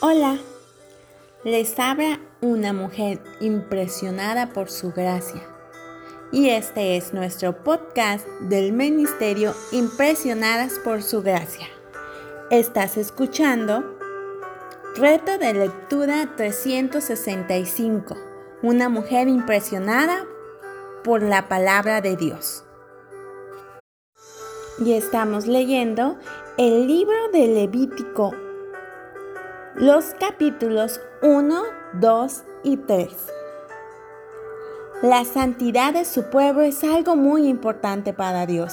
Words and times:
Hola, 0.00 0.38
les 1.42 1.76
habla 1.80 2.20
una 2.40 2.72
mujer 2.72 3.20
impresionada 3.40 4.52
por 4.52 4.70
su 4.70 4.92
gracia. 4.92 5.42
Y 6.30 6.50
este 6.50 6.96
es 6.96 7.12
nuestro 7.12 7.64
podcast 7.64 8.24
del 8.42 8.72
Ministerio 8.72 9.54
Impresionadas 9.72 10.78
por 10.84 11.02
su 11.02 11.20
gracia. 11.22 11.66
Estás 12.52 12.96
escuchando 12.96 13.98
Reto 14.94 15.36
de 15.36 15.54
lectura 15.54 16.32
365. 16.36 18.16
Una 18.62 18.88
mujer 18.88 19.26
impresionada 19.26 20.24
por 21.02 21.24
la 21.24 21.48
palabra 21.48 22.00
de 22.00 22.14
Dios. 22.14 22.62
Y 24.78 24.92
estamos 24.92 25.48
leyendo 25.48 26.16
el 26.56 26.86
libro 26.86 27.16
de 27.32 27.48
Levítico 27.48 28.32
los 29.80 30.06
capítulos 30.18 31.00
1, 31.22 31.62
2 31.92 32.42
y 32.64 32.78
3. 32.78 33.12
La 35.02 35.24
santidad 35.24 35.92
de 35.92 36.04
su 36.04 36.30
pueblo 36.30 36.62
es 36.62 36.82
algo 36.82 37.14
muy 37.14 37.46
importante 37.46 38.12
para 38.12 38.44
Dios. 38.44 38.72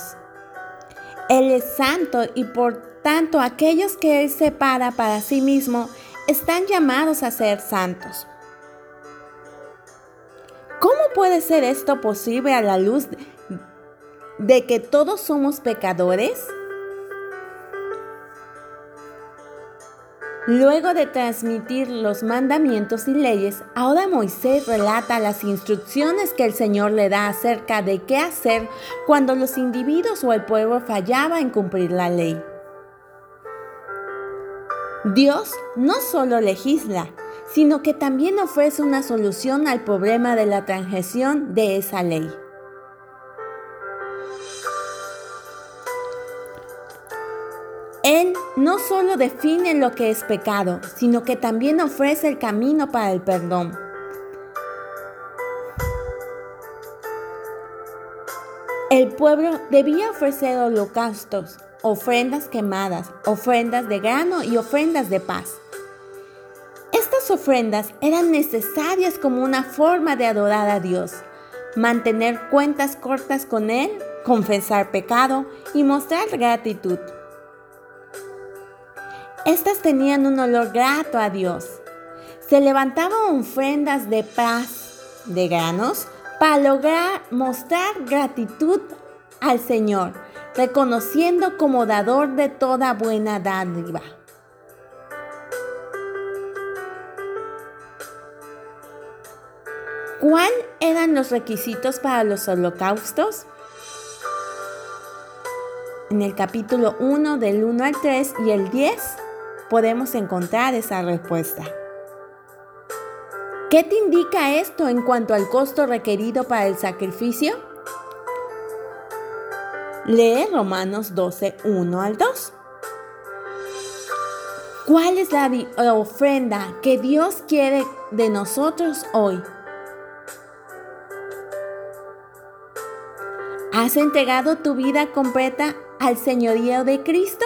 Él 1.29 1.51
es 1.51 1.63
santo 1.77 2.23
y 2.33 2.45
por 2.45 3.01
tanto 3.03 3.39
aquellos 3.39 3.97
que 3.97 4.23
Él 4.23 4.31
separa 4.31 4.93
para 4.93 5.21
sí 5.21 5.41
mismo 5.41 5.89
están 6.27 6.65
llamados 6.65 7.21
a 7.21 7.29
ser 7.29 7.61
santos. 7.61 8.25
¿Cómo 10.79 11.01
puede 11.13 11.41
ser 11.41 11.63
esto 11.63 12.01
posible 12.01 12.51
a 12.55 12.63
la 12.63 12.79
luz 12.79 13.09
de 14.39 14.65
que 14.65 14.79
todos 14.79 15.21
somos 15.21 15.59
pecadores? 15.59 16.47
Luego 20.47 20.93
de 20.93 21.07
transmitir 21.07 21.89
los 21.89 22.21
mandamientos 22.21 23.07
y 23.07 23.15
leyes, 23.15 23.63
ahora 23.73 24.07
Moisés 24.07 24.67
relata 24.67 25.19
las 25.19 25.43
instrucciones 25.43 26.33
que 26.33 26.45
el 26.45 26.53
Señor 26.53 26.91
le 26.91 27.09
da 27.09 27.27
acerca 27.27 27.81
de 27.81 28.03
qué 28.03 28.17
hacer 28.17 28.69
cuando 29.07 29.33
los 29.33 29.57
individuos 29.57 30.23
o 30.23 30.33
el 30.33 30.45
pueblo 30.45 30.81
fallaba 30.81 31.39
en 31.39 31.49
cumplir 31.49 31.91
la 31.91 32.11
ley. 32.11 32.39
Dios 35.15 35.51
no 35.75 35.95
solo 35.95 36.39
legisla, 36.39 37.07
sino 37.51 37.81
que 37.81 37.95
también 37.95 38.37
ofrece 38.37 38.83
una 38.83 39.01
solución 39.01 39.67
al 39.67 39.83
problema 39.83 40.35
de 40.35 40.45
la 40.45 40.65
transgresión 40.65 41.55
de 41.55 41.77
esa 41.77 42.03
ley. 42.03 42.31
Él 48.05 48.33
no 48.55 48.77
solo 48.77 49.17
define 49.17 49.73
lo 49.73 49.93
que 49.93 50.11
es 50.11 50.23
pecado, 50.23 50.79
sino 50.95 51.23
que 51.23 51.35
también 51.35 51.81
ofrece 51.81 52.27
el 52.27 52.37
camino 52.37 52.91
para 52.91 53.11
el 53.11 53.19
perdón. 53.19 53.75
El 58.91 59.07
pueblo 59.07 59.59
debía 59.71 60.11
ofrecer 60.11 60.59
holocaustos, 60.59 61.57
ofrendas 61.81 62.47
quemadas, 62.47 63.09
ofrendas 63.25 63.89
de 63.89 63.99
grano 63.99 64.43
y 64.43 64.55
ofrendas 64.55 65.09
de 65.09 65.19
paz. 65.19 65.55
Estas 66.91 67.31
ofrendas 67.31 67.95
eran 68.01 68.31
necesarias 68.31 69.17
como 69.17 69.41
una 69.43 69.63
forma 69.63 70.15
de 70.15 70.27
adorar 70.27 70.69
a 70.69 70.79
Dios, 70.79 71.11
mantener 71.75 72.39
cuentas 72.51 72.97
cortas 72.97 73.47
con 73.47 73.71
Él, 73.71 73.89
confesar 74.23 74.91
pecado 74.91 75.47
y 75.73 75.83
mostrar 75.83 76.29
gratitud. 76.29 76.99
Estas 79.45 79.77
tenían 79.77 80.25
un 80.25 80.39
olor 80.39 80.71
grato 80.73 81.19
a 81.19 81.29
Dios. 81.29 81.69
Se 82.49 82.59
levantaban 82.61 83.39
ofrendas 83.39 84.09
de 84.09 84.23
paz, 84.23 85.21
de 85.25 85.47
granos, 85.47 86.07
para 86.39 86.57
lograr 86.57 87.21
mostrar 87.29 87.93
gratitud 88.07 88.81
al 89.41 89.59
Señor, 89.59 90.13
reconociendo 90.55 91.57
como 91.57 91.85
dador 91.85 92.29
de 92.29 92.49
toda 92.49 92.93
buena 92.93 93.39
dádiva. 93.39 94.01
¿Cuáles 100.21 100.65
eran 100.79 101.13
los 101.13 101.29
requisitos 101.29 101.99
para 101.99 102.23
los 102.23 102.47
holocaustos? 102.47 103.45
En 106.09 106.23
el 106.23 106.33
capítulo 106.33 106.95
1 106.99 107.37
del 107.37 107.63
1 107.63 107.83
al 107.83 108.01
3 108.01 108.33
y 108.43 108.49
el 108.49 108.71
10 108.71 109.24
podemos 109.69 110.15
encontrar 110.15 110.73
esa 110.73 111.01
respuesta. 111.01 111.63
¿Qué 113.69 113.83
te 113.83 113.95
indica 113.95 114.55
esto 114.55 114.87
en 114.87 115.01
cuanto 115.01 115.33
al 115.33 115.49
costo 115.49 115.85
requerido 115.85 116.43
para 116.45 116.67
el 116.67 116.77
sacrificio? 116.77 117.55
Lee 120.05 120.47
Romanos 120.51 121.15
12, 121.15 121.57
1 121.63 122.01
al 122.01 122.17
2. 122.17 122.53
¿Cuál 124.85 125.17
es 125.17 125.29
la 125.31 125.49
ofrenda 125.95 126.75
que 126.83 126.99
Dios 126.99 127.43
quiere 127.47 127.83
de 128.11 128.29
nosotros 128.29 129.03
hoy? 129.13 129.41
¿Has 133.73 133.97
entregado 133.97 134.57
tu 134.59 134.75
vida 134.75 135.11
completa 135.11 135.75
al 135.99 136.17
señorío 136.17 136.83
de 136.83 137.01
Cristo? 137.01 137.45